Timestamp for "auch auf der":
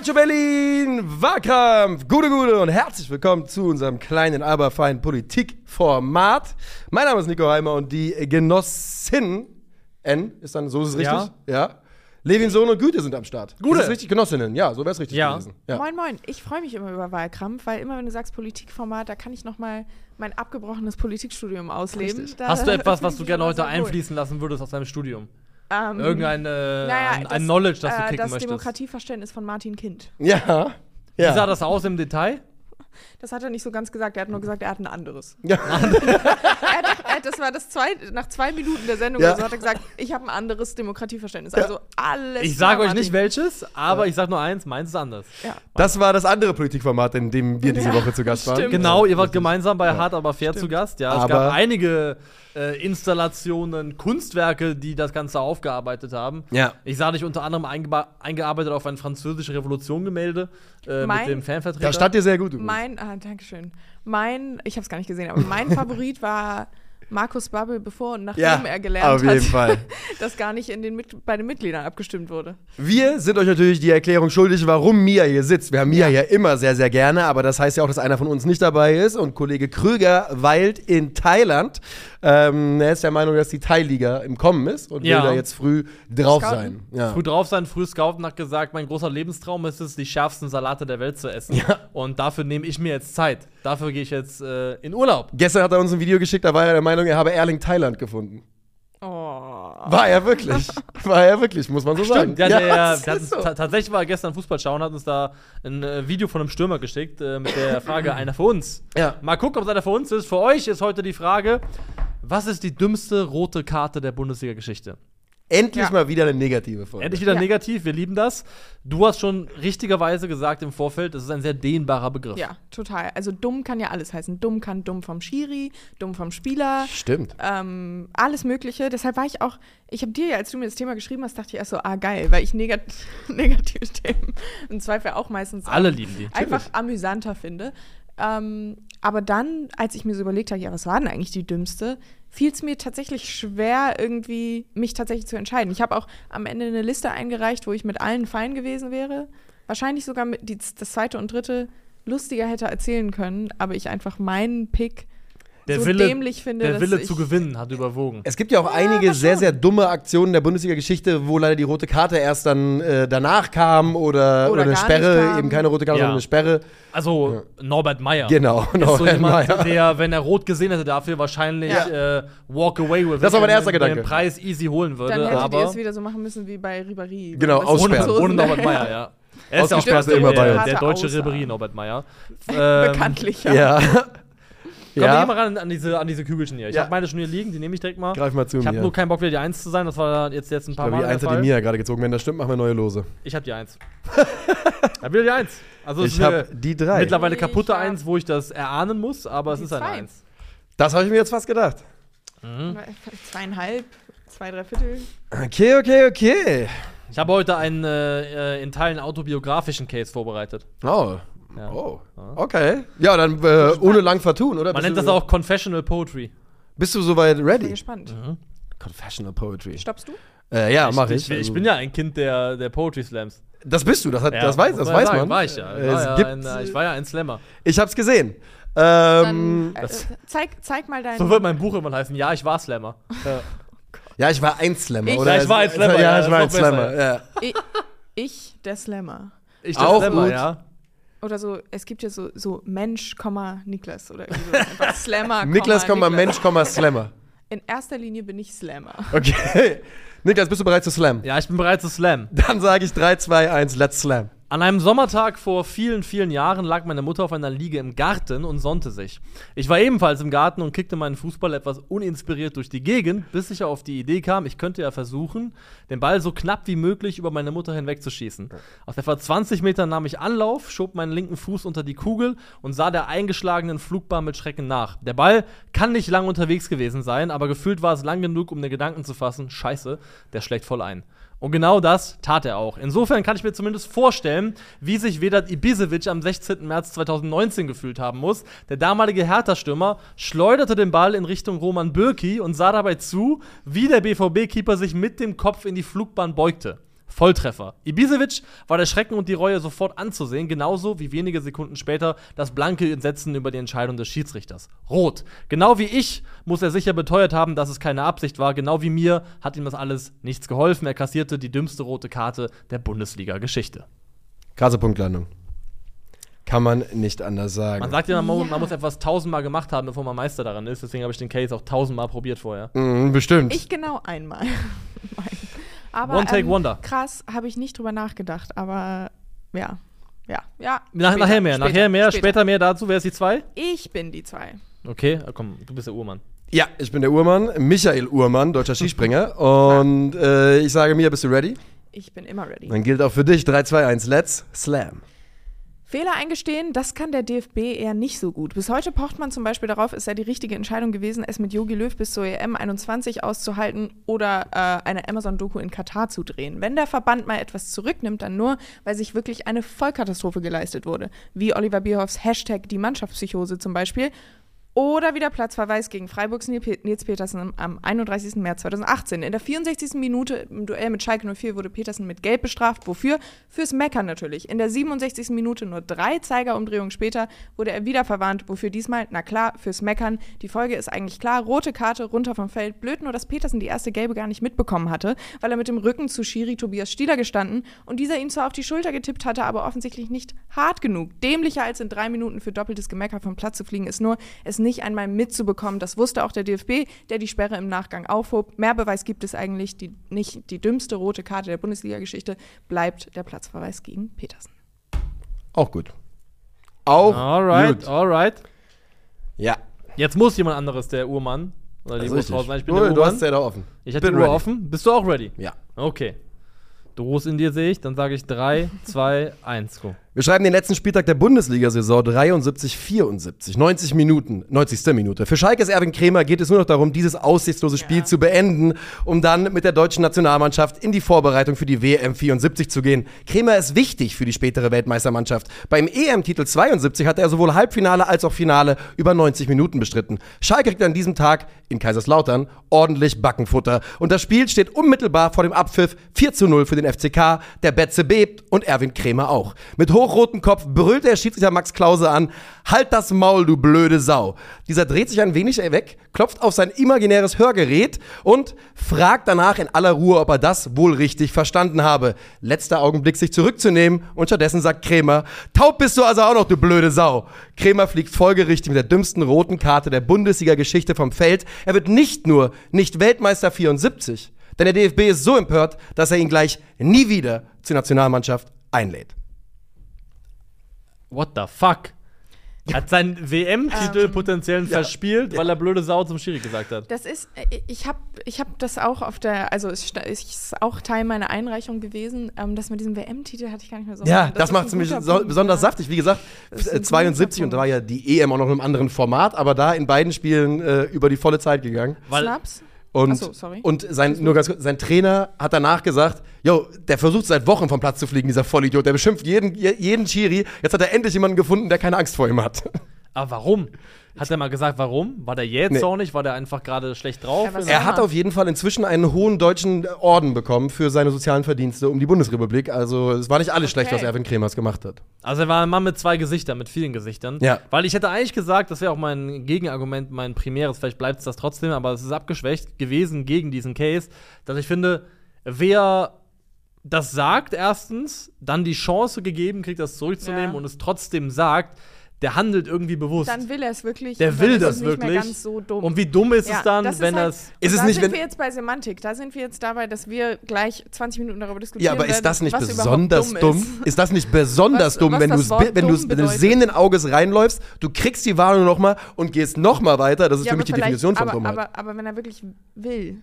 488.78-489.52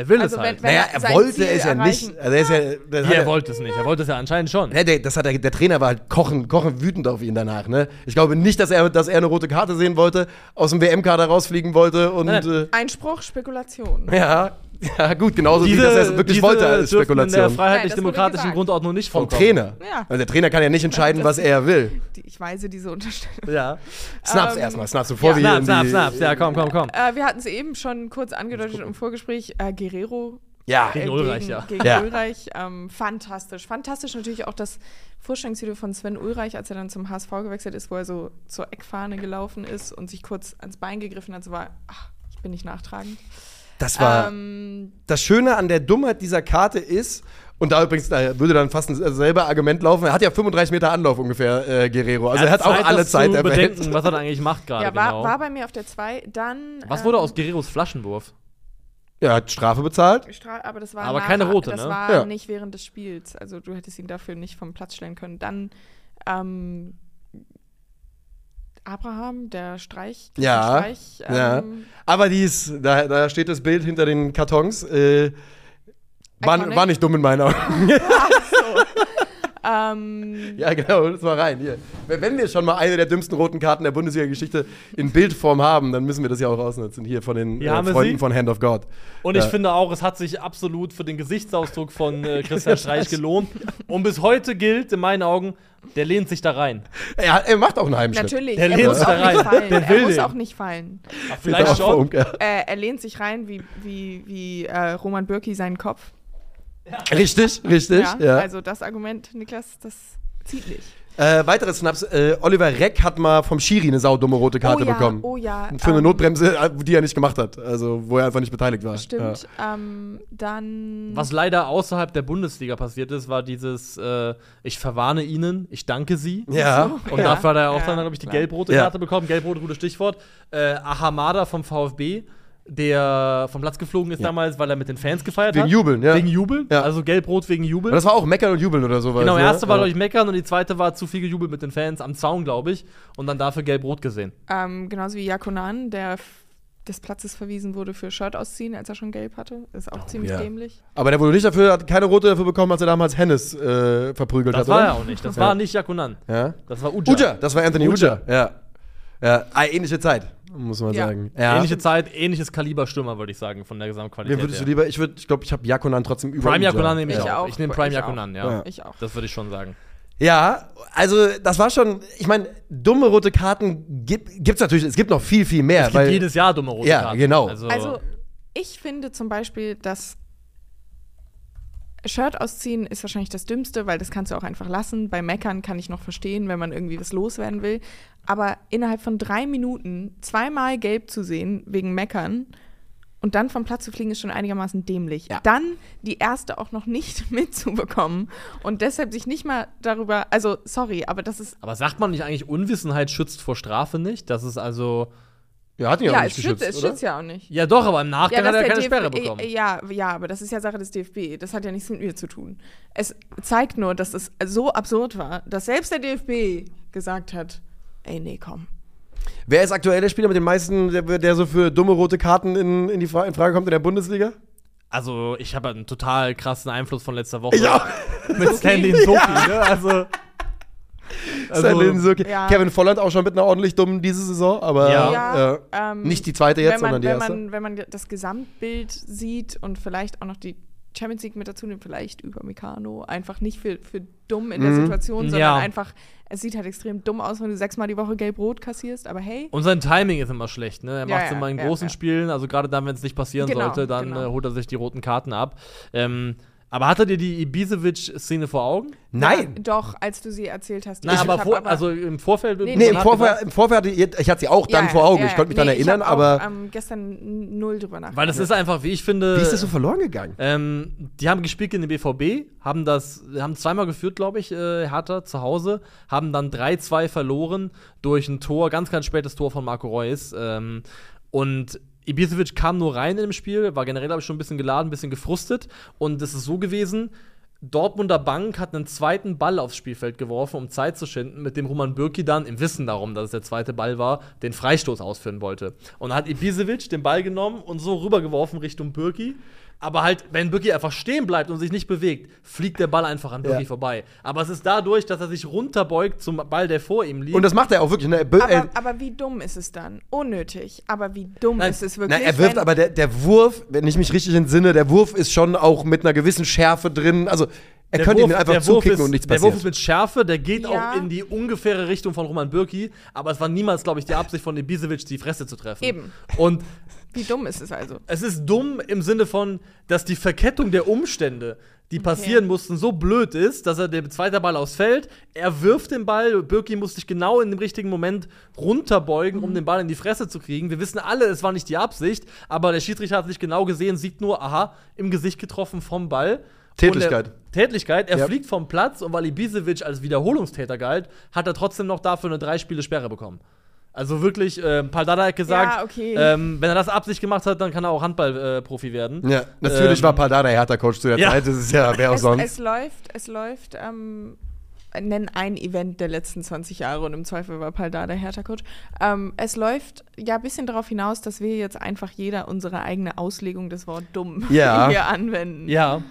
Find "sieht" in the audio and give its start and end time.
238.92-239.58, 246.40-246.56, 343.96-344.20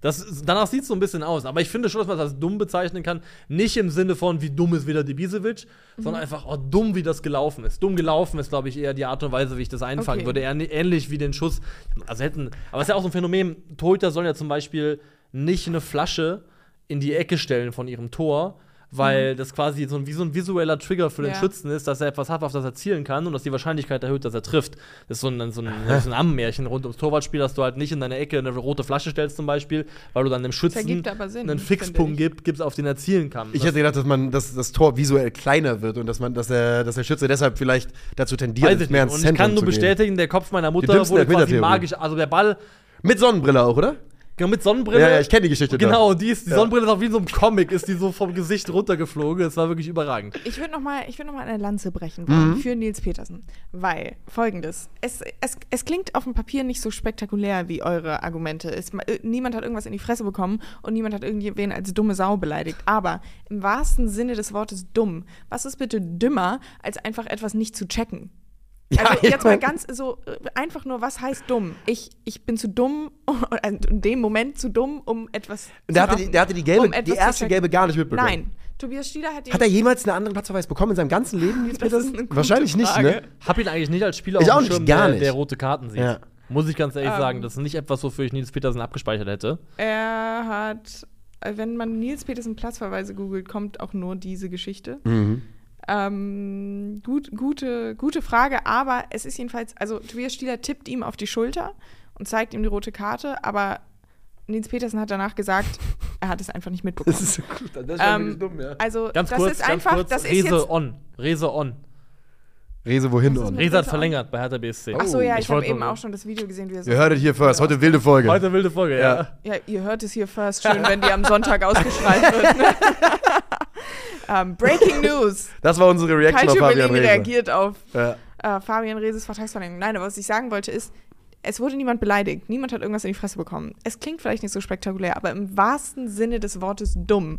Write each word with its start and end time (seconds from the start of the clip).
Das, 0.00 0.42
danach 0.44 0.66
sieht 0.66 0.82
es 0.82 0.88
so 0.88 0.94
ein 0.94 1.00
bisschen 1.00 1.22
aus. 1.22 1.44
Aber 1.46 1.60
ich 1.60 1.68
finde 1.68 1.88
schon, 1.88 2.00
dass 2.00 2.08
man 2.08 2.18
das 2.18 2.30
als 2.32 2.38
dumm 2.38 2.58
bezeichnen 2.58 3.02
kann. 3.02 3.22
Nicht 3.48 3.76
im 3.76 3.90
Sinne 3.90 4.14
von, 4.14 4.40
wie 4.42 4.50
dumm 4.50 4.74
ist 4.74 4.86
wieder 4.86 5.06
Ibisevic, 5.06 5.66
sondern 5.98 6.22
einfach, 6.22 6.44
oh, 6.46 6.56
dumm, 6.56 6.94
wie 6.94 7.02
das 7.02 7.22
gelaufen 7.22 7.64
ist. 7.64 7.82
Dumm 7.82 7.96
gelaufen 7.96 8.38
ist, 8.38 8.50
glaube 8.50 8.68
ich, 8.68 8.78
eher 8.78 8.94
die 8.94 9.04
Art 9.04 9.22
und 9.22 9.32
Weise, 9.32 9.56
wie 9.58 9.62
ich 9.62 9.68
das 9.68 9.82
einfangen 9.82 10.20
Okay. 10.20 10.26
würde. 10.26 10.40
Eher, 10.40 10.52
ähnlich 10.72 11.10
wie 11.10 11.18
den 11.18 11.32
Schuss. 11.32 11.60
Also 12.06 12.24
hätten. 12.24 12.50
Aber 12.72 12.82
es 12.82 12.86
ist 12.86 12.90
ja 12.90 12.94
auch 12.94 13.02
so 13.02 13.08
ein 13.08 13.12
Phänomen. 13.12 13.56
Torhüter 13.76 14.10
sollen 14.10 14.26
ja 14.26 14.34
zum 14.34 14.48
Beispiel 14.48 15.00
nicht 15.32 15.66
eine 15.66 15.80
Flasche 15.80 16.44
in 16.88 17.00
die 17.00 17.14
Ecke 17.14 17.38
stellen 17.38 17.72
von 17.72 17.88
ihrem 17.88 18.10
Tor. 18.10 18.58
Weil 18.98 19.36
das 19.36 19.52
quasi 19.54 19.86
so 19.86 19.96
ein, 19.96 20.06
wie 20.06 20.12
so 20.12 20.22
ein 20.22 20.34
visueller 20.34 20.78
Trigger 20.78 21.10
für 21.10 21.22
den 21.22 21.32
Ja. 21.32 21.38
Schützen 21.38 21.70
ist, 21.70 21.86
dass 21.86 22.00
er 22.00 22.08
etwas 22.08 22.28
hat, 22.28 22.42
auf 22.42 22.52
das 22.52 22.64
er 22.64 22.74
zielen 22.74 23.04
kann 23.04 23.26
und 23.26 23.32
dass 23.32 23.42
die 23.42 23.52
Wahrscheinlichkeit 23.52 24.02
erhöht, 24.04 24.24
dass 24.24 24.34
er 24.34 24.42
trifft. 24.42 24.76
Das 25.08 25.18
ist 25.18 25.20
so 25.20 25.28
ein, 25.28 25.52
so 25.52 25.60
ein, 25.62 25.68
so 26.02 26.10
ein 26.10 26.12
Ammenmärchen 26.12 26.66
rund 26.66 26.84
ums 26.84 26.96
Torwartspiel, 26.96 27.40
dass 27.40 27.54
du 27.54 27.62
halt 27.62 27.76
nicht 27.76 27.92
in 27.92 28.00
deine 28.00 28.16
Ecke 28.16 28.38
eine 28.38 28.50
rote 28.50 28.84
Flasche 28.84 29.10
stellst, 29.10 29.36
zum 29.36 29.46
Beispiel, 29.46 29.86
weil 30.12 30.24
du 30.24 30.30
dann 30.30 30.42
dem 30.42 30.52
Schützen 30.52 30.86
Sinn, 30.86 31.50
einen 31.50 31.58
Fixpunkt 31.58 32.12
ich. 32.12 32.16
gibt, 32.18 32.44
gibst, 32.44 32.62
auf 32.62 32.74
den 32.74 32.86
er 32.86 32.96
zielen 32.96 33.30
kann. 33.30 33.48
Ich 33.52 33.60
Das- 33.60 33.68
hätte 33.68 33.78
gedacht, 33.78 33.96
dass 33.96 34.04
man 34.04 34.30
dass 34.30 34.54
das 34.54 34.72
Tor 34.72 34.96
visuell 34.96 35.30
kleiner 35.30 35.82
wird 35.82 35.98
und 35.98 36.06
dass 36.06 36.20
man, 36.20 36.34
dass 36.34 36.48
der, 36.48 36.84
dass 36.84 36.94
der 36.94 37.04
Schütze 37.04 37.28
deshalb 37.28 37.58
vielleicht 37.58 37.90
dazu 38.16 38.36
tendiert, 38.36 38.70
weiß 38.70 38.80
ich 38.80 38.90
mehr 38.90 39.02
ins 39.04 39.12
Und 39.12 39.18
ich 39.20 39.26
Zentrum 39.26 39.36
kann 39.44 39.50
nur 39.52 39.60
zu 39.60 39.66
gehen. 39.66 39.80
bestätigen, 39.80 40.16
der 40.16 40.28
Kopf 40.28 40.52
meiner 40.52 40.70
Mutter 40.70 41.08
wurde 41.08 41.26
quasi 41.26 41.58
magisch, 41.58 41.92
also 41.92 42.16
der 42.16 42.26
Ball 42.26 42.56
Mit 43.02 43.18
Sonnenbrille 43.18 43.62
auch, 43.62 43.76
oder? 43.76 43.96
Genau, 44.36 44.48
mit 44.50 44.62
Sonnenbrille. 44.62 45.00
Ja, 45.00 45.08
ja, 45.10 45.20
ich 45.20 45.28
kenne 45.28 45.42
die 45.42 45.48
Geschichte. 45.48 45.78
Genau, 45.78 46.14
die, 46.14 46.28
ist, 46.30 46.46
die 46.46 46.50
Ja. 46.50 46.56
Sonnenbrille 46.56 46.84
ist 46.86 46.90
auch 46.92 47.00
wie 47.00 47.06
in 47.06 47.12
so 47.12 47.18
einem 47.18 47.26
Comic, 47.26 47.72
ist 47.72 47.88
die 47.88 47.94
so 47.94 48.12
vom 48.12 48.34
Gesicht 48.34 48.70
runtergeflogen. 48.70 49.44
Das 49.44 49.56
war 49.56 49.68
wirklich 49.68 49.88
überragend. 49.88 50.38
Ich 50.44 50.58
würde 50.58 50.72
noch, 50.72 50.80
mal- 50.80 51.04
ich 51.08 51.18
würd 51.18 51.26
noch 51.26 51.34
mal 51.34 51.46
eine 51.46 51.58
Lanze 51.62 51.90
brechen 51.92 52.24
Mhm. 52.26 52.56
für 52.58 52.74
Nils 52.76 53.00
Petersen. 53.00 53.44
Weil, 53.72 54.16
folgendes, 54.28 54.88
es, 55.00 55.20
es, 55.40 55.56
es 55.70 55.84
klingt 55.84 56.14
auf 56.14 56.24
dem 56.24 56.34
Papier 56.34 56.64
nicht 56.64 56.80
so 56.80 56.90
spektakulär 56.90 57.68
wie 57.68 57.82
eure 57.82 58.22
Argumente. 58.22 58.70
Es, 58.74 58.90
äh, 58.90 59.18
niemand 59.22 59.54
hat 59.54 59.62
irgendwas 59.62 59.86
in 59.86 59.92
die 59.92 59.98
Fresse 59.98 60.24
bekommen 60.24 60.60
und 60.82 60.92
niemand 60.92 61.14
hat 61.14 61.24
irgendwen 61.24 61.72
als 61.72 61.92
dumme 61.94 62.14
Sau 62.14 62.36
beleidigt. 62.36 62.78
Aber 62.86 63.20
im 63.50 63.62
wahrsten 63.62 64.08
Sinne 64.08 64.34
des 64.34 64.52
Wortes 64.52 64.86
dumm, 64.92 65.24
was 65.48 65.64
ist 65.64 65.76
bitte 65.78 66.00
dümmer, 66.00 66.60
als 66.82 66.96
einfach 66.98 67.26
etwas 67.26 67.54
nicht 67.54 67.76
zu 67.76 67.86
checken? 67.88 68.30
Ja, 68.90 69.02
also 69.04 69.26
jetzt 69.26 69.44
mal 69.44 69.58
ganz 69.58 69.84
so 69.92 70.18
äh, 70.26 70.36
einfach 70.54 70.84
nur, 70.84 71.00
was 71.00 71.20
heißt 71.20 71.44
dumm? 71.48 71.74
Ich, 71.86 72.10
ich 72.24 72.44
bin 72.44 72.56
zu 72.56 72.68
dumm, 72.68 73.10
also 73.62 73.78
in 73.90 74.00
dem 74.00 74.20
Moment 74.20 74.58
zu 74.58 74.70
dumm, 74.70 75.02
um 75.04 75.28
etwas 75.32 75.68
Der 75.88 75.94
zu 76.06 76.10
hatte, 76.12 76.16
die, 76.24 76.30
der 76.30 76.40
hatte 76.42 76.54
die 76.54 76.62
gelbe, 76.62 76.86
um 76.86 76.92
die 77.04 77.10
erste 77.12 77.48
gelbe 77.48 77.68
gar 77.68 77.86
nicht 77.88 77.96
mitbekommen. 77.96 78.28
Nein, 78.28 78.50
Tobias 78.78 79.08
Stieler 79.08 79.34
hat, 79.34 79.52
Hat 79.52 79.60
er 79.60 79.66
jemals 79.66 80.04
einen 80.04 80.16
anderen 80.16 80.34
Platzverweis 80.34 80.66
bekommen 80.66 80.90
in 80.92 80.96
seinem 80.96 81.08
ganzen 81.08 81.40
Leben, 81.40 81.64
Nils 81.64 81.78
Das 81.78 81.88
Petersen? 81.90 82.28
Wahrscheinlich 82.30 82.76
nicht, 82.76 82.88
Frage. 82.88 83.08
ne? 83.08 83.22
Hab 83.44 83.58
ihn 83.58 83.66
eigentlich 83.68 83.90
nicht 83.90 84.04
als 84.04 84.18
Spieler 84.18 84.40
Ich 84.40 84.50
auf 84.50 84.56
auch 84.56 84.60
dem 84.60 84.64
nicht, 84.64 84.72
Schirm, 84.74 84.86
gar 84.86 85.02
der, 85.06 85.08
nicht. 85.14 85.22
der 85.22 85.32
rote 85.32 85.56
Karten 85.56 85.90
sieht. 85.90 86.00
Ja. 86.00 86.18
Muss 86.48 86.68
ich 86.68 86.76
ganz 86.76 86.94
ehrlich 86.94 87.10
Ähm. 87.10 87.18
sagen, 87.18 87.42
das 87.42 87.54
ist 87.54 87.62
nicht 87.62 87.74
etwas, 87.74 88.04
wofür 88.04 88.24
ich 88.24 88.32
Nils 88.32 88.52
Petersen 88.52 88.80
abgespeichert 88.80 89.26
hätte. 89.26 89.58
Er 89.78 90.46
hat, 90.46 91.06
wenn 91.44 91.76
man 91.76 91.98
Nils 91.98 92.24
Petersen 92.24 92.54
Platzverweise 92.54 93.14
googelt, 93.16 93.48
kommt 93.48 93.80
auch 93.80 93.92
nur 93.94 94.14
diese 94.14 94.48
Geschichte. 94.48 95.00
Mhm. 95.04 95.42
Ähm, 95.88 97.00
gut, 97.04 97.30
gute, 97.36 97.94
gute 97.94 98.22
Frage, 98.22 98.66
aber 98.66 99.04
es 99.10 99.24
ist 99.24 99.38
jedenfalls, 99.38 99.76
also 99.76 99.98
Tobias 100.00 100.34
Stieler 100.34 100.60
tippt 100.60 100.88
ihm 100.88 101.02
auf 101.02 101.16
die 101.16 101.26
Schulter 101.26 101.72
und 102.18 102.26
zeigt 102.26 102.54
ihm 102.54 102.62
die 102.62 102.68
rote 102.68 102.90
Karte, 102.92 103.42
aber 103.44 103.80
Nils 104.48 104.68
Petersen 104.68 104.98
hat 105.00 105.10
danach 105.10 105.34
gesagt, 105.34 105.78
er 106.20 106.28
hat 106.28 106.40
es 106.40 106.50
einfach 106.50 106.70
nicht 106.70 106.84
mitbekommen. 106.84 107.16
Das 107.18 107.22
ist 107.22 107.34
so 107.34 107.42
gut. 107.42 107.70
Das 107.74 107.84
ist 107.98 108.04
Ähm, 108.04 108.38
dumm, 108.38 108.60
ja. 108.60 108.74
Also, 108.78 109.10
Ganz 109.12 109.30
das 109.30 109.38
kurz, 109.38 109.52
ist 109.52 109.58
ganz 109.60 109.70
einfach, 109.72 109.94
kurz. 109.94 110.08
das 110.10 110.24
ist 110.24 110.30
Rese 110.30 110.56
jetzt. 110.56 110.70
on. 110.70 110.94
Rese 111.18 111.52
on. 111.52 111.74
Rese 112.84 113.10
wohin 113.10 113.34
ist 113.34 113.42
on? 113.42 113.56
Rese 113.56 113.78
hat 113.78 113.86
verlängert 113.86 114.30
bei 114.30 114.38
Hertha 114.38 114.58
BSC. 114.58 114.94
Ach 114.96 115.04
so, 115.06 115.20
ja, 115.20 115.34
Oh, 115.34 115.38
ich, 115.38 115.44
ich 115.44 115.50
habe 115.50 115.66
eben 115.66 115.82
auch 115.82 115.96
schon 115.96 116.12
das 116.12 116.24
Video 116.24 116.46
gesehen, 116.46 116.70
wie 116.70 116.76
er 116.76 116.84
so. 116.84 116.90
Ihr 116.92 116.96
hörtet 116.96 117.18
hier 117.18 117.34
first. 117.34 117.60
Heute 117.60 117.80
wilde 117.80 118.00
Folge. 118.00 118.28
Heute 118.28 118.52
wilde 118.52 118.70
Folge, 118.70 118.98
ja. 119.00 119.14
Ja. 119.42 119.54
Ja, 119.54 119.60
ihr 119.66 119.82
hört 119.82 120.04
es 120.04 120.12
hier 120.12 120.28
first. 120.28 120.62
Schön, 120.62 120.84
wenn 120.86 121.00
die 121.00 121.10
am 121.10 121.24
Sonntag 121.24 121.62
ausgestrahlt 121.64 122.22
wird. 122.22 122.56
Ne? 122.56 122.64
ähm, 124.28 124.56
Breaking 124.56 125.00
News. 125.02 125.48
Das 125.62 125.78
war 125.78 125.88
unsere 125.88 126.16
Reaction 126.16 126.48
auf 126.48 126.54
Calcio 126.56 126.60
Fabian 126.62 126.88
Berlin 126.88 126.96
Rese. 127.02 127.08
reagiert 127.14 127.50
auf 127.50 127.74
Ja. 127.92 128.16
äh, 128.42 128.60
Fabian 128.60 128.98
Reses 128.98 129.24
Vertragsverlängerung. 129.24 129.78
Nein, 129.78 129.96
aber 129.96 130.06
was 130.06 130.16
ich 130.18 130.26
sagen 130.26 130.50
wollte 130.50 130.70
ist, 130.70 130.92
es 131.42 131.60
wurde 131.60 131.76
niemand 131.76 132.00
beleidigt. 132.00 132.48
Niemand 132.48 132.72
hat 132.72 132.80
irgendwas 132.82 133.04
in 133.04 133.08
die 133.12 133.14
Fresse 133.18 133.36
bekommen. 133.38 133.74
Es 133.84 134.00
klingt 134.00 134.20
vielleicht 134.20 134.42
nicht 134.42 134.52
so 134.52 134.60
spektakulär, 134.60 135.16
aber 135.16 135.30
im 135.30 135.56
wahrsten 135.56 136.08
Sinne 136.08 136.40
des 136.40 136.60
Wortes 136.60 136.94
dumm. 136.96 137.38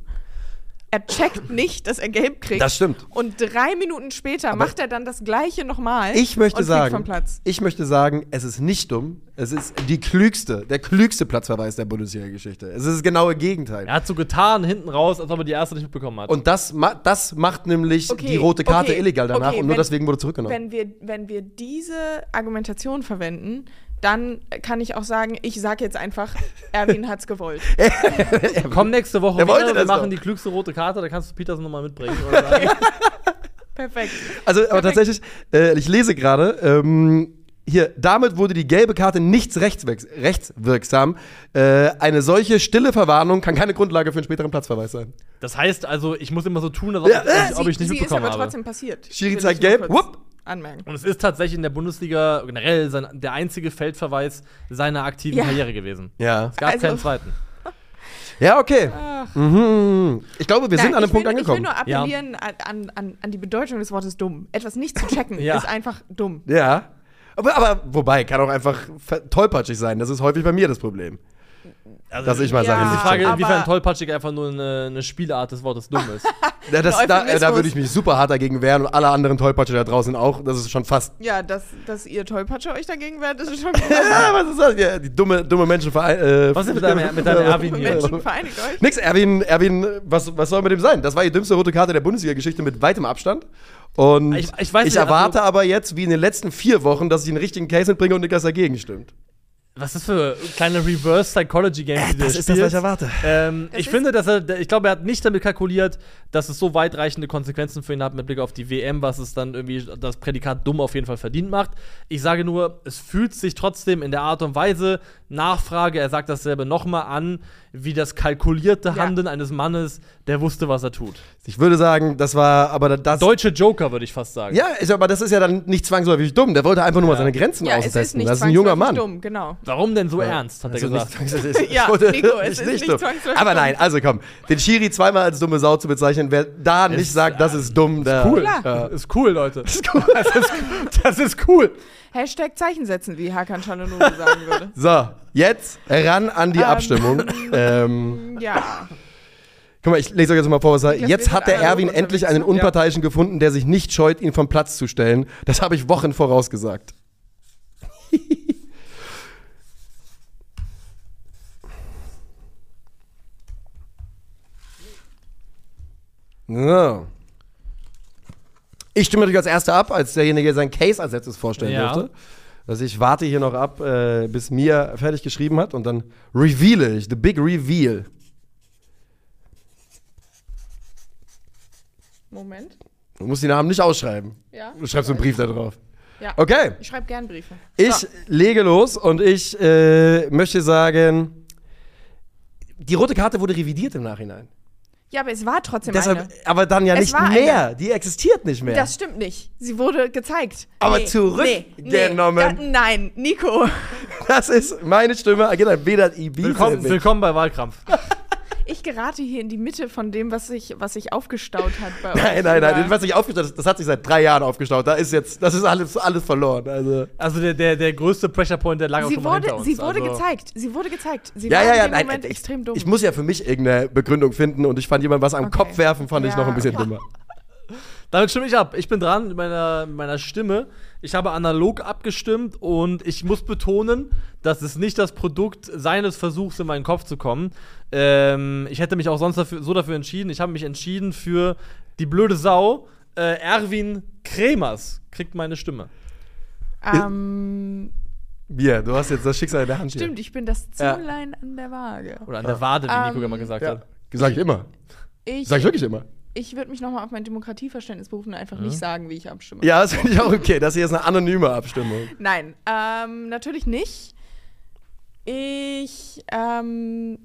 Er 0.90 1.06
checkt 1.06 1.50
nicht, 1.50 1.86
dass 1.88 2.00
er 2.00 2.08
gelb 2.08 2.40
kriegt. 2.40 2.62
Das 2.62 2.76
stimmt. 2.76 3.06
Und 3.10 3.36
drei 3.42 3.76
Minuten 3.76 4.10
später 4.10 4.50
Aber 4.52 4.58
macht 4.66 4.80
er 4.80 4.88
dann 4.88 5.04
das 5.04 5.22
Gleiche 5.24 5.66
nochmal. 5.66 6.16
Ich 6.16 6.38
möchte 6.38 6.64
sagen, 6.64 6.96
vom 6.96 7.04
Platz. 7.04 7.42
ich 7.44 7.60
möchte 7.60 7.86
sagen, 7.86 8.26
es 8.32 8.46
ist 8.46 8.62
nicht 8.62 8.90
dumm. 8.92 9.22
Es 9.36 9.52
ist 9.52 9.74
die 9.90 10.00
klügste, 10.00 10.66
der 10.66 10.80
klügste 10.80 11.26
Platzverweis 11.26 11.76
der 11.76 11.86
Bundesliga-Geschichte. 11.86 12.72
Es 12.72 12.86
ist 12.86 12.96
das 12.96 13.04
genaue 13.04 13.36
Gegenteil. 13.36 13.86
Er 13.86 13.96
hat 13.96 14.08
so 14.08 14.16
getan, 14.16 14.64
hinten 14.64 14.88
raus, 14.90 15.20
als 15.20 15.30
ob 15.30 15.40
er 15.40 15.44
die 15.44 15.52
erste 15.52 15.76
nicht 15.76 15.84
mitbekommen 15.84 16.22
hat. 16.22 16.30
Und 16.30 16.48
das, 16.48 16.72
ma 16.74 16.96
das 16.96 17.36
macht 17.36 17.68
nämlich 17.68 18.10
Okay, 18.10 18.26
die 18.26 18.38
rote 18.38 18.64
Karte 18.64 18.92
okay, 18.94 19.00
illegal 19.02 19.28
danach 19.28 19.50
okay, 19.50 19.60
und 19.60 19.66
nur 19.68 19.74
wenn- 19.76 19.78
deswegen 19.82 20.08
wurde 20.08 20.18
zurückgenommen. 20.20 20.56
Wenn 20.56 20.72
wir, 20.72 20.90
wenn 21.02 21.28
wir 21.28 21.42
diese 21.42 21.94
Argumentation 22.32 23.04
verwenden, 23.04 23.66
dann 24.02 24.42
kann 24.62 24.80
ich 24.82 24.96
auch 24.96 25.04
sagen, 25.04 25.38
ich 25.42 25.60
sage 25.60 25.84
jetzt 25.84 25.98
einfach, 25.98 26.34
Erwin 26.72 27.08
hat's 27.08 27.28
gewollt. 27.28 27.62
Komm 28.74 28.90
nächste 28.92 29.22
Woche 29.22 29.40
Er 29.42 29.48
wieder, 29.48 29.76
wir 29.76 29.86
machen 29.86 30.04
doch. 30.04 30.10
die 30.10 30.18
klügste 30.18 30.50
rote 30.50 30.74
Karte, 30.74 31.02
da 31.02 31.10
kannst 31.10 31.32
du 31.32 31.36
Petersen 31.36 31.64
nochmal 31.64 31.84
mitbringen. 31.84 32.16
Perfekt. 33.76 34.12
Also, 34.46 34.70
aber 34.70 34.82
tatsächlich, 34.82 35.22
äh, 35.54 35.78
ich 35.78 35.88
lese 35.88 36.16
gerade, 36.16 36.58
ähm, 36.64 37.34
hier, 37.70 37.94
damit 37.98 38.38
wurde 38.38 38.54
die 38.54 38.66
gelbe 38.66 38.94
Karte 38.94 39.20
nichts 39.20 39.60
rechtswirks 39.60 40.08
rechtswirksam. 40.20 41.18
Äh, 41.54 41.90
eine 42.00 42.22
solche 42.22 42.60
stille 42.60 42.94
Verwarnung 42.94 43.42
kann 43.42 43.56
keine 43.56 43.74
Grundlage 43.74 44.12
für 44.14 44.20
einen 44.20 44.24
späteren 44.24 44.50
Platzverweis 44.52 44.94
sein. 44.94 45.14
Das 45.42 45.58
heißt 45.58 45.86
also, 45.86 46.16
ich 46.16 46.32
muss 46.32 46.46
immer 46.46 46.62
so 46.62 46.70
tun, 46.70 46.96
als 46.96 47.04
ob, 47.04 47.12
Ja, 47.12 47.24
ich, 47.24 47.30
als 47.30 47.52
äh, 47.52 47.62
ob 47.62 47.68
ich 47.68 47.78
nicht 47.78 47.78
sie 47.78 47.84
ist 47.84 47.90
mitbekommen 48.02 48.24
aber 48.24 48.34
habe. 48.34 48.44
trotzdem 48.44 48.64
passiert. 48.64 49.08
Schiri 49.12 49.38
zeigt 49.38 49.60
gelb, 49.60 49.90
wupp. 49.90 50.18
Anmerken. 50.48 50.82
Und 50.88 50.96
es 50.96 51.04
ist 51.04 51.22
tatsächlich 51.22 51.56
in 51.56 51.62
der 51.64 51.70
Bundesliga 51.70 52.44
generell 52.46 52.90
sein, 52.90 53.08
der 53.14 53.34
einzige 53.34 53.70
Feldverweis 53.72 54.44
seiner 54.70 55.04
aktiven 55.04 55.38
Ja. 55.38 55.44
Karriere 55.46 55.74
gewesen. 55.74 56.12
Ja. 56.18 56.48
Es 56.48 56.58
gab 56.58 56.74
Also- 56.74 56.88
keinen 56.88 56.98
zweiten. 57.00 57.34
Ja, 58.40 58.60
okay. 58.60 58.92
Mhm. 59.34 60.22
Ich 60.38 60.46
glaube, 60.46 60.70
wir 60.70 60.78
sind 60.78 60.92
Nein, 60.92 60.96
an 60.98 61.04
einem 61.04 61.12
Punkt 61.12 61.26
will, 61.26 61.32
angekommen. 61.32 61.64
Ich 61.66 61.70
will 61.70 61.74
nur 61.74 62.04
appellieren 62.04 62.36
an, 62.36 62.92
an, 62.94 63.18
an 63.20 63.32
die 63.32 63.40
Bedeutung 63.40 63.80
des 63.80 63.92
Wortes 63.92 64.16
dumm. 64.16 64.48
Etwas 64.52 64.76
nicht 64.76 64.98
zu 65.00 65.08
checken 65.08 65.40
Ja. 65.42 65.58
ist 65.58 65.68
einfach 65.68 66.02
dumm. 66.08 66.44
Ja. 66.46 66.84
Aber, 67.36 67.56
aber 67.58 67.82
wobei, 67.88 68.24
kann 68.26 68.40
auch 68.42 68.50
einfach 68.50 68.78
tollpatschig 69.32 69.78
sein. 69.78 69.98
Das 69.98 70.10
ist 70.10 70.22
häufig 70.22 70.44
bei 70.44 70.52
mir 70.52 70.68
das 70.68 70.78
Problem. 70.78 71.18
Also, 72.10 72.26
Dass 72.26 72.40
ich 72.40 72.54
mal 72.54 72.64
Ja, 72.64 72.78
die 72.86 72.90
nicht 72.92 73.02
Frage, 73.02 73.24
inwiefern 73.26 73.66
tollpatschig 73.66 74.14
einfach 74.14 74.32
nur 74.32 74.48
eine, 74.50 74.86
eine 74.90 75.04
Spielart 75.04 75.52
des 75.52 75.62
Wortes 75.62 75.90
dumm 75.90 76.04
ist. 76.16 76.26
Ja, 76.70 76.82
das, 76.82 76.98
da, 77.08 77.24
da 77.24 77.56
würde 77.56 77.70
ich 77.70 77.76
mich 77.76 77.90
super 77.90 78.18
hart 78.18 78.30
dagegen 78.30 78.62
wehren 78.62 78.82
und 78.82 78.94
alle 78.94 79.08
anderen 79.08 79.38
Tollpatsche 79.38 79.72
da 79.72 79.86
draußen 79.86 80.18
auch. 80.18 80.44
Das 80.44 80.58
ist 80.58 80.70
schon 80.70 80.84
fast. 80.84 81.14
Ja, 81.20 81.42
dass, 81.42 81.64
dass 81.86 82.06
ihr 82.06 82.26
Tollpatsche 82.26 82.74
euch 82.74 82.86
dagegen 82.86 83.22
wehrt, 83.22 83.40
ist 83.40 83.62
schon 83.62 83.72
Ja, 83.90 84.34
was 84.34 84.50
ist 84.52 84.60
das? 84.60 84.76
Ja, 84.78 85.00
die 85.00 85.10
dumme, 85.16 85.46
dumme 85.46 85.66
Menschen 85.66 85.94
verein, 85.94 86.20
äh, 86.20 86.54
Was 86.54 86.68
ist 86.68 86.74
mit 86.74 86.84
deinem- 86.84 87.16
mit 87.16 87.26
deinem 87.26 87.44
Erwin 87.46 87.74
hier? 87.74 87.92
Menschen 87.92 88.20
vereinigt 88.20 88.58
euch. 88.60 88.82
Nix, 88.82 88.98
Erwin, 88.98 89.44
Erwin, 89.44 89.88
was, 90.04 90.36
was 90.36 90.50
soll 90.50 90.62
mit 90.62 90.74
dem 90.74 90.82
sein? 90.82 91.02
Das 91.02 91.16
war 91.16 91.24
die 91.24 91.32
dümmste 91.32 91.54
rote 91.56 91.72
Karte 91.72 91.94
der 91.94 92.02
Bundesliga-Geschichte 92.02 92.62
mit 92.62 92.82
weitem 92.82 93.06
Abstand. 93.06 93.46
Und 93.96 94.34
Ich- 94.36 94.50
ich 94.58 94.74
weiß 94.74 94.84
nicht, 94.84 94.98
erwarte 94.98 95.40
also- 95.40 95.48
aber 95.48 95.64
jetzt, 95.64 95.96
wie 95.96 96.04
in 96.04 96.10
den 96.10 96.20
letzten 96.20 96.52
vier 96.52 96.84
Wochen, 96.84 97.08
dass 97.08 97.24
ich 97.24 97.30
einen 97.30 97.38
richtigen 97.38 97.70
Case 97.70 97.90
mitbringe 97.90 98.14
und 98.16 98.20
Niklas 98.20 98.44
dagegen 98.44 98.78
stimmt. 98.78 99.14
Was 99.80 99.96
ist 99.96 100.06
für 100.06 100.36
kleine 100.56 100.86
Reverse 100.86 101.32
Psychology 101.32 101.84
Games, 101.84 102.12
die 102.12 102.18
du 102.18 102.24
das 102.24 102.36
ist 102.36 102.50
das, 102.50 102.60
was 102.60 102.68
ich 102.68 102.74
erwarte. 102.74 103.12
Ähm, 103.24 103.70
ich 103.76 103.90
finde, 103.90 104.12
dass 104.12 104.26
er, 104.28 104.60
ich 104.60 104.68
glaube, 104.68 104.88
er 104.88 104.92
hat 104.92 105.04
nicht 105.04 105.24
damit 105.24 105.44
kalkuliert, 105.44 106.00
dass 106.32 106.50
es 106.50 106.58
so 106.58 106.74
weitreichende 106.74 107.28
Konsequenzen 107.28 107.84
für 107.84 107.94
ihn 107.94 108.02
hat 108.02 108.16
mit 108.16 108.26
Blick 108.26 108.40
auf 108.40 108.54
die 108.54 108.70
WM, 108.70 109.02
was 109.02 109.20
es 109.20 109.34
dann 109.34 109.54
irgendwie 109.54 109.86
das 110.00 110.18
Prädikat 110.18 110.66
dumm 110.66 110.82
auf 110.82 110.96
jeden 110.96 111.06
Fall 111.06 111.18
verdient 111.18 111.50
macht. 111.50 111.72
Ich 112.08 112.22
sage 112.22 112.44
nur, 112.44 112.82
es 112.86 112.98
fühlt 112.98 113.34
sich 113.34 113.54
trotzdem 113.56 114.02
in 114.02 114.12
der 114.12 114.22
Art 114.22 114.42
und 114.42 114.56
Weise 114.56 115.00
Nachfrage, 115.30 116.00
er 116.00 116.10
sagt 116.10 116.30
dasselbe 116.30 116.66
nochmal 116.66 117.04
an, 117.04 117.40
wie 117.84 117.94
das 117.94 118.16
kalkulierte 118.16 118.90
Ja. 118.90 118.96
Handeln 119.04 119.28
eines 119.28 119.52
Mannes, 119.52 120.02
der 120.28 120.42
wusste, 120.42 120.68
was 120.68 120.84
er 120.84 120.92
tut. 120.92 121.16
Ich 121.46 121.60
würde 121.60 121.78
sagen, 121.78 122.18
das 122.18 122.36
war 122.36 122.72
aber 122.72 122.98
das. 122.98 123.20
Deutsche 123.20 123.50
Joker, 123.50 123.92
würde 123.92 124.04
ich 124.06 124.12
fast 124.14 124.34
sagen. 124.34 124.56
ja, 124.56 124.68
ist, 124.80 124.92
aber 124.92 125.08
das 125.08 125.22
ist 125.22 125.32
ja 125.32 125.40
dann 125.40 125.64
nicht 125.66 125.86
zwangsläufig 125.86 126.34
dumm. 126.34 126.54
Der 126.54 126.64
wollte 126.64 126.84
einfach 126.84 127.00
nur 127.00 127.08
mal 127.08 127.14
Ja. 127.14 127.20
seine 127.20 127.32
Grenzen 127.32 127.66
Ja, 127.66 127.74
es 127.78 127.86
ist 127.86 127.92
austesten. 127.92 128.18
nicht 128.20 128.30
das 128.30 128.40
ist 128.40 128.44
ein 128.44 128.50
junger 128.52 128.76
Mann. 128.76 128.96
dumm, 128.96 129.22
genau. 129.22 129.58
Warum 129.64 129.96
denn 129.96 130.10
so 130.10 130.20
ernst, 130.22 130.64
hat 130.64 130.72
er 130.72 130.76
Also 130.76 130.90
gesagt. 130.90 131.20
nicht, 131.46 131.62
ich 131.62 131.72
Ja, 131.74 131.88
wollte- 131.88 132.12
Nico, 132.12 132.40
es 132.42 132.60
ist 132.60 132.66
nicht 132.66 132.88
dumm. 132.90 132.98
zwangsläufig 132.98 133.40
Aber 133.40 133.54
nein, 133.54 133.76
also 133.78 134.00
komm, 134.02 134.20
den 134.50 134.60
Schiri 134.60 134.90
zweimal 134.90 135.24
als 135.24 135.40
dumme 135.40 135.60
Sau 135.60 135.78
zu 135.78 135.88
bezeichnen, 135.88 136.32
wer 136.32 136.44
da 136.46 136.90
nicht 136.90 137.12
sagt, 137.12 137.40
das 137.40 137.54
ist 137.54 137.74
dumm, 137.78 138.04
der. 138.04 138.26
Cool. 138.26 138.42
Klar. 138.42 138.62
Ja. 138.66 138.86
Ist 138.88 139.14
cool, 139.16 139.32
Leute. 139.32 139.62
Ist 139.62 139.84
cool. 139.94 140.04
Das 140.14 140.28
ist, 140.36 140.52
das 141.04 141.20
ist 141.20 141.48
cool. 141.48 141.72
Hashtag 142.14 142.58
Zeichen 142.58 142.86
setzen, 142.86 143.18
wie 143.18 143.34
Hakan 143.34 143.62
Çalhanoğlu 143.62 144.16
sagen 144.18 144.42
würde. 144.48 144.72
So, 144.76 145.08
jetzt 145.34 145.80
ran 145.90 146.30
an 146.30 146.54
die 146.54 146.60
Ähm. 146.60 146.66
Abstimmung. 146.66 147.24
ähm, 147.54 148.38
Ja. 148.42 148.88
guck 149.84 149.92
mal, 149.92 150.00
ich 150.00 150.10
lese 150.12 150.34
euch 150.34 150.38
jetzt 150.38 150.50
mal 150.50 150.60
vor, 150.60 150.74
was 150.74 150.84
er 150.84 150.96
Ja, 150.96 151.08
Jetzt 151.08 151.32
hat 151.32 151.48
der 151.48 151.60
Erwin 151.60 151.90
endlich 151.90 152.28
einen 152.28 152.40
ne? 152.40 152.46
Unparteiischen 152.46 153.02
gefunden, 153.02 153.40
der 153.40 153.52
sich 153.52 153.66
nicht 153.66 153.94
scheut, 153.94 154.22
ihn 154.22 154.34
vom 154.34 154.48
Platz 154.50 154.78
zu 154.78 154.88
stellen. 154.88 155.26
Das 155.46 155.62
habe 155.62 155.76
ich 155.76 155.88
Wochen 155.90 156.14
vorausgesagt. 156.14 156.94
So. 166.48 167.08
Ich 168.98 169.06
stimme 169.08 169.22
natürlich 169.22 169.38
als 169.38 169.46
Erster 169.46 169.76
ab, 169.76 169.92
als 169.92 170.14
derjenige, 170.16 170.48
der 170.48 170.56
seinen 170.56 170.72
Case 170.72 171.02
als 171.02 171.12
letztes 171.12 171.38
vorstellen 171.38 171.72
Ja. 171.72 171.94
durfte. 171.94 172.12
Also 172.66 172.84
ich 172.84 173.00
warte 173.00 173.26
hier 173.26 173.40
noch 173.40 173.54
ab, 173.54 173.80
äh, 173.80 174.28
bis 174.28 174.50
Mia 174.50 174.98
fertig 174.98 175.22
geschrieben 175.22 175.60
hat 175.60 175.74
und 175.76 175.86
dann 175.86 176.04
reveale 176.34 176.98
ich, 176.98 177.06
the 177.08 177.16
big 177.16 177.38
reveal. 177.38 178.06
Moment. 182.32 182.76
Du 183.18 183.26
musst 183.26 183.44
die 183.44 183.48
Namen 183.48 183.70
nicht 183.70 183.80
ausschreiben. 183.82 184.36
Ja. 184.52 184.74
Du 184.78 184.86
schreibst 184.86 185.10
einen 185.10 185.20
Brief 185.20 185.38
da 185.38 185.46
drauf. 185.46 185.78
Ja. 186.20 186.34
Okay, 186.36 186.72
Ich 186.80 186.88
schreibe 186.88 187.06
gern 187.06 187.28
Briefe. 187.28 187.54
ich 187.78 187.94
So. 187.94 188.08
lege 188.26 188.64
los 188.64 188.98
und 188.98 189.22
ich 189.22 189.60
äh, 189.62 190.28
möchte 190.32 190.62
sagen, 190.62 191.46
die 192.80 192.96
rote 192.96 193.14
Karte 193.14 193.40
wurde 193.40 193.56
revidiert 193.56 193.94
im 193.96 194.04
Nachhinein. 194.04 194.48
Ja, 195.10 195.22
aber 195.22 195.32
es 195.32 195.46
war 195.46 195.64
trotzdem 195.64 195.94
Deshalb, 195.94 196.20
eine. 196.20 196.28
aber 196.44 196.66
dann 196.66 196.86
ja 196.86 196.94
Es 196.96 197.14
nicht 197.14 197.30
mehr. 197.32 197.74
Die 197.76 197.92
existiert 197.92 198.44
nicht 198.44 198.62
mehr. 198.62 198.76
Das 198.76 198.96
stimmt 198.96 199.18
nicht. 199.18 199.52
Sie 199.58 199.78
wurde 199.78 200.10
gezeigt. 200.10 200.68
Aber 200.80 201.06
zurückgenommen. 201.06 202.58
da, 202.58 202.62
nein, 202.62 203.12
Nico. 203.16 203.70
Das 204.28 204.50
ist 204.50 204.84
meine 204.84 205.16
Stimme. 205.16 205.50
Genau, 205.56 205.74
weder 205.86 206.18
IB 206.18 206.44
Willkommen, 206.44 206.84
willkommen 206.84 207.22
bei 207.22 207.34
Wahlkampf. 207.34 207.78
Ich 208.70 208.84
gerate 208.84 209.22
hier 209.22 209.42
in 209.42 209.50
die 209.50 209.58
Mitte 209.58 209.88
von 209.90 210.12
dem, 210.12 210.30
was 210.32 210.48
sich, 210.48 210.76
was 210.78 210.94
sich 210.94 211.14
aufgestaut 211.14 211.72
hat 211.82 211.94
bei 212.04 212.12
uns. 212.14 212.22
Nein, 212.22 212.44
nein, 212.44 212.62
nein. 212.62 212.90
Was 212.90 213.02
sich 213.02 213.14
aufgestaut 213.16 213.46
hat, 213.46 213.58
das 213.58 213.66
hat 213.66 213.78
sich 213.78 213.86
seit 213.86 214.06
drei 214.08 214.22
Jahren 214.24 214.44
aufgestaut. 214.44 214.86
Da 214.86 214.94
ist 214.96 215.14
jetzt, 215.14 215.42
das 215.42 215.54
ist 215.54 215.64
alles, 215.64 215.96
alles 215.98 216.24
verloren. 216.24 216.68
Also. 216.68 217.08
Also 217.18 217.40
der, 217.42 217.54
der, 217.54 217.76
der 217.76 217.94
größte 217.94 218.30
Pressure 218.30 218.58
Point, 218.58 218.82
der 218.82 218.90
lag 218.90 219.04
auch 219.04 219.08
Sie 219.10 219.16
schon 219.16 219.24
mal 219.24 219.36
hinter 219.36 219.50
wurde, 219.52 219.58
uns. 219.60 219.66
sie 219.66 219.78
wurde 219.78 220.02
also, 220.02 220.12
gezeigt. 220.12 220.52
Sie 220.56 220.74
wurde 220.74 220.90
gezeigt. 220.90 221.32
Sie 221.36 221.48
Ja, 221.50 221.60
war 221.60 221.66
ja, 221.66 221.72
in 221.72 221.78
ja, 221.78 221.86
dem 221.88 221.92
nein, 221.92 222.06
Moment 222.08 222.26
ich, 222.26 222.32
extrem 222.32 222.64
dumm. 222.66 222.76
ich 222.76 222.86
muss 222.86 223.02
ja 223.02 223.12
für 223.12 223.24
mich 223.24 223.48
irgendeine 223.48 223.88
Begründung 223.90 224.34
finden 224.34 224.66
und 224.66 224.78
ich 224.78 224.88
fand 224.88 225.02
jemand 225.04 225.22
was 225.22 225.34
am 225.34 225.46
Okay. 225.46 225.58
Kopf 225.58 225.78
werfen, 225.78 226.08
fand 226.08 226.26
ich 226.26 226.32
Ja, 226.34 226.38
noch 226.40 226.48
ein 226.48 226.56
bisschen 226.56 226.76
okay. 226.76 226.84
dümmer. 226.86 227.00
Damit 228.10 228.32
stimme 228.32 228.46
ich 228.48 228.58
ab. 228.58 228.74
Ich 228.78 228.88
bin 228.88 229.00
dran 229.02 229.28
mit 229.28 229.36
meiner, 229.38 229.86
meiner 229.86 230.18
Stimme. 230.18 230.68
Ich 231.02 231.14
habe 231.14 231.32
analog 231.32 231.82
abgestimmt 231.82 232.56
und 232.62 233.06
ich 233.06 233.24
muss 233.26 233.44
betonen, 233.44 234.12
dass 234.42 234.62
es 234.62 234.78
nicht 234.78 234.98
das 234.98 235.12
Produkt 235.12 235.66
seines 235.66 236.16
Versuchs 236.16 236.58
in 236.60 236.68
meinen 236.68 236.84
Kopf 236.86 237.04
zu 237.04 237.18
kommen. 237.18 237.52
Ähm, 237.92 238.66
ich 238.70 238.80
hätte 238.80 238.96
mich 238.96 239.10
auch 239.10 239.18
sonst 239.18 239.36
dafür, 239.36 239.62
so 239.62 239.74
dafür 239.74 239.96
entschieden. 239.96 240.30
Ich 240.30 240.40
habe 240.40 240.52
mich 240.54 240.64
entschieden 240.64 241.12
für 241.12 241.58
die 242.00 242.06
blöde 242.06 242.38
Sau. 242.38 242.88
Äh, 243.16 243.40
Erwin 243.42 244.04
Kremers 244.24 245.02
kriegt 245.12 245.36
meine 245.36 245.58
Stimme. 245.58 245.90
ähm, 246.84 247.92
Bier, 248.48 248.82
du 248.82 248.96
hast 248.96 249.10
jetzt 249.10 249.26
das 249.26 249.38
Schicksal 249.38 249.62
in 249.64 249.68
der 249.68 249.80
Hand 249.80 249.92
stimmt, 249.92 250.18
ich 250.20 250.32
bin 250.32 250.46
das 250.46 250.70
Ja. 250.80 250.96
Zünglein 250.96 251.34
an 251.42 251.58
der 251.58 251.70
Waage. 251.72 252.18
Oder 252.26 252.38
an 252.40 252.46
der 252.46 252.62
Wade, 252.62 252.88
wie 252.88 253.08
Nico 253.08 253.18
Ähm, 253.18 253.24
immer 253.24 253.38
gesagt 253.38 253.62
hier. 253.62 253.72
hat. 253.72 253.88
Ja. 254.14 254.20
Sag 254.20 254.32
ich 254.32 254.38
immer. 254.38 254.66
Ich, 255.26 255.48
Sag 255.48 255.58
ich 255.60 255.64
wirklich 255.66 255.84
immer. 255.84 256.06
Ich 256.38 256.56
würde 256.56 256.70
mich 256.70 256.82
nochmal 256.82 257.04
auf 257.04 257.12
mein 257.12 257.24
Demokratieverständnis 257.24 258.10
berufen 258.10 258.30
und 258.30 258.36
einfach 258.36 258.60
nicht 258.60 258.78
sagen, 258.78 259.10
wie 259.10 259.16
ich 259.16 259.30
abstimme. 259.30 259.66
Ja, 259.66 259.82
das 259.82 259.94
finde 259.94 260.12
ich 260.14 260.20
auch 260.22 260.32
okay. 260.32 260.60
Das 260.60 260.76
hier 260.76 260.86
ist 260.86 260.94
eine 260.94 261.04
anonyme 261.04 261.50
Abstimmung. 261.50 262.08
Nein, 262.20 262.54
ähm, 262.66 263.30
natürlich 263.30 263.66
nicht. 263.66 264.14
Ich 265.26 266.24
ähm, 266.32 267.18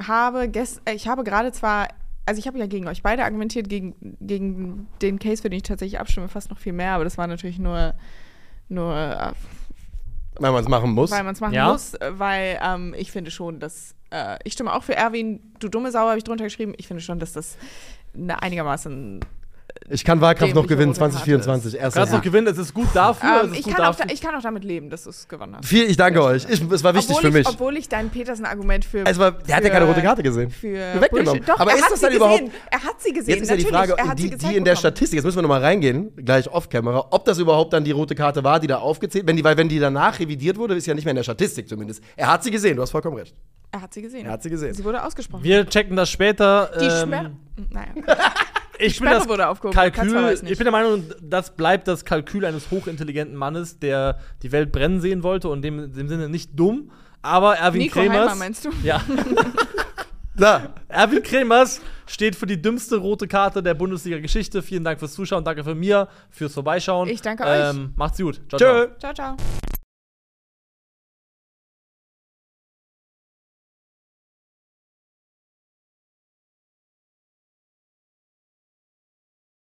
habe 0.00 0.48
gest 0.48 0.80
äh, 0.86 0.94
ich 0.94 1.08
habe 1.08 1.24
gerade 1.24 1.52
zwar, 1.52 1.88
also 2.24 2.38
ich 2.38 2.46
habe 2.46 2.58
ja 2.58 2.66
gegen 2.66 2.88
euch 2.88 3.02
beide 3.02 3.24
argumentiert, 3.24 3.68
gegen, 3.68 4.16
gegen 4.20 4.88
den 5.02 5.18
Case, 5.18 5.42
für 5.42 5.50
den 5.50 5.58
ich 5.58 5.62
tatsächlich 5.64 6.00
abstimme, 6.00 6.28
fast 6.28 6.50
noch 6.50 6.58
viel 6.58 6.72
mehr, 6.72 6.92
aber 6.92 7.04
das 7.04 7.18
war 7.18 7.26
natürlich 7.26 7.58
nur, 7.58 7.94
nur 8.68 8.94
äh, 8.96 9.32
Weil 10.36 10.52
man 10.52 10.62
es 10.62 10.68
machen 10.68 10.92
muss. 10.92 11.10
weil 11.10 11.24
man 11.24 11.34
es 11.34 11.40
machen 11.40 11.54
Ja? 11.54 11.72
muss, 11.72 11.94
äh, 11.94 12.12
weil 12.18 12.58
ähm, 12.62 12.94
ich 12.96 13.12
finde 13.12 13.30
schon, 13.30 13.60
dass 13.60 13.94
äh, 14.10 14.38
ich 14.44 14.54
stimme 14.54 14.72
auch 14.72 14.82
für 14.82 14.94
Erwin, 14.94 15.40
du 15.58 15.68
dumme 15.68 15.90
Sau, 15.90 16.06
habe 16.08 16.18
ich 16.18 16.24
drunter 16.24 16.44
geschrieben. 16.44 16.72
Ich 16.78 16.86
finde 16.86 17.02
schon, 17.02 17.18
dass 17.18 17.32
das 17.32 17.56
einigermaßen 18.14 19.20
Ich 19.90 20.04
kann 20.04 20.20
Wahlkampf 20.20 20.54
noch 20.54 20.66
gewinnen, 20.66 20.90
rote 20.92 21.00
Karte 21.00 21.12
2024. 21.14 21.72
Du 21.72 21.78
Erster 21.78 22.00
kannst 22.00 22.12
noch 22.14 22.22
gewinnen, 22.22 22.46
es 22.46 22.58
ist 22.58 22.72
gut 22.74 22.88
dafür. 22.94 23.42
ähm, 23.44 23.52
ist 23.52 23.58
ich, 23.58 23.64
gut 23.64 23.74
kann 23.74 23.82
auch, 23.84 23.88
dafür. 23.90 24.06
da- 24.06 24.14
ich 24.14 24.20
kann 24.20 24.34
auch 24.34 24.42
damit 24.42 24.64
leben, 24.64 24.90
dass 24.90 25.04
du 25.04 25.10
es 25.10 25.26
gewonnen 25.28 25.56
hast. 25.56 25.66
Viel, 25.66 25.84
ich 25.90 25.96
danke 25.96 26.22
euch. 26.22 26.46
Ich, 26.48 26.62
es 26.70 26.84
war 26.84 26.94
wichtig 26.94 27.16
obwohl 27.16 27.22
für 27.32 27.38
ich, 27.38 27.46
mich. 27.46 27.54
Obwohl 27.54 27.76
ich 27.76 27.88
dein 27.88 28.10
Petersen-Argument 28.10 28.84
für. 28.84 29.04
Es 29.06 29.18
war, 29.18 29.32
der 29.32 29.56
hat 29.56 29.64
ja 29.64 29.70
keine 29.70 29.86
rote 29.86 30.02
Karte 30.02 30.22
gesehen. 30.22 30.50
Für 30.50 31.00
Weggenommen. 31.00 31.42
Doch, 31.46 31.58
Aber 31.58 31.70
er 31.72 31.76
ist 31.78 31.84
hat 31.84 31.92
das 31.92 32.00
sie 32.00 32.06
dann 32.06 32.12
gesehen. 32.14 32.46
überhaupt- 32.46 32.52
Er 32.70 32.82
hat 32.84 33.02
sie 33.02 33.12
gesehen. 33.12 33.34
Jetzt 33.34 33.42
ist 33.42 33.50
ja 33.50 33.56
die 33.56 33.64
Frage, 33.64 33.94
er 33.98 34.08
hat 34.08 34.18
sie 34.18 34.30
die, 34.30 34.36
die 34.36 34.56
in 34.56 34.64
der. 34.64 34.76
Statistik, 34.76 35.16
jetzt 35.18 35.24
müssen 35.24 35.36
wir 35.38 35.42
nochmal 35.42 35.60
reingehen, 35.60 36.12
gleich 36.16 36.48
off-camera, 36.50 37.06
ob 37.10 37.24
das 37.24 37.38
überhaupt 37.38 37.72
dann 37.72 37.84
die 37.84 37.92
rote 37.92 38.14
Karte 38.14 38.42
war, 38.42 38.58
die 38.58 38.66
da 38.66 38.78
aufgezählt, 38.78 39.26
wenn 39.26 39.36
die, 39.36 39.44
weil 39.44 39.56
wenn 39.56 39.68
die 39.68 39.78
danach 39.78 40.18
revidiert 40.18 40.56
wurde, 40.58 40.74
ist 40.74 40.86
ja 40.86 40.94
nicht 40.94 41.04
mehr 41.04 41.12
in 41.12 41.16
der 41.16 41.22
Statistik 41.22 41.68
zumindest. 41.68 42.02
Er 42.16 42.28
hat 42.32 42.42
sie 42.42 42.50
gesehen, 42.50 42.76
du 42.76 42.82
hast 42.82 42.90
vollkommen 42.90 43.16
recht. 43.16 43.34
Er 43.70 43.80
hat 43.82 43.94
sie 43.94 44.02
gesehen. 44.02 44.26
Er 44.26 44.32
hat 44.32 44.42
sie 44.42 44.50
gesehen. 44.50 44.74
Sie 44.74 44.84
wurde 44.84 45.04
ausgesprochen. 45.04 45.44
Wir 45.44 45.64
checken 45.66 45.96
das 45.96 46.10
später. 46.10 46.70
die 46.80 46.86
ähm. 46.86 47.10
Naja. 47.70 47.88
Ich 48.78 48.98
bin 48.98 49.10
das 49.10 49.26
Kalkül. 49.26 50.38
Ich 50.46 50.58
bin 50.58 50.64
der 50.64 50.72
Meinung, 50.72 51.04
das 51.20 51.54
bleibt 51.54 51.88
das 51.88 52.04
Kalkül 52.04 52.44
eines 52.44 52.70
hochintelligenten 52.70 53.36
Mannes, 53.36 53.78
der 53.78 54.18
die 54.42 54.52
Welt 54.52 54.72
brennen 54.72 55.00
sehen 55.00 55.22
wollte 55.22 55.48
und 55.48 55.62
dem, 55.62 55.78
in 55.78 55.92
dem 55.92 56.08
Sinne 56.08 56.28
nicht 56.28 56.50
dumm. 56.58 56.90
Aber 57.20 57.56
Erwin 57.56 57.82
Nico 57.82 58.00
Kremers. 58.00 58.30
Heimer, 58.30 58.34
meinst 58.34 58.64
du? 58.64 58.70
Ja, 58.82 59.00
Na, 60.34 60.74
Erwin 60.88 61.22
Kremers 61.22 61.80
steht 62.06 62.34
für 62.36 62.46
die 62.46 62.60
dümmste 62.60 62.96
rote 62.96 63.28
Karte 63.28 63.62
der 63.62 63.74
Bundesliga-Geschichte. 63.74 64.62
Vielen 64.62 64.82
Dank 64.82 64.98
fürs 64.98 65.12
Zuschauen, 65.12 65.44
danke 65.44 65.62
für 65.62 65.74
mir, 65.74 66.08
fürs 66.30 66.54
Vorbeischauen. 66.54 67.08
Ich 67.08 67.20
danke 67.20 67.44
euch. 67.44 67.70
Ähm, 67.70 67.92
macht's 67.96 68.18
gut. 68.18 68.40
Ciao, 68.48 68.58
tschö. 68.58 68.88
ciao. 68.98 69.14
Ciao, 69.14 69.36
ciao. 69.36 69.61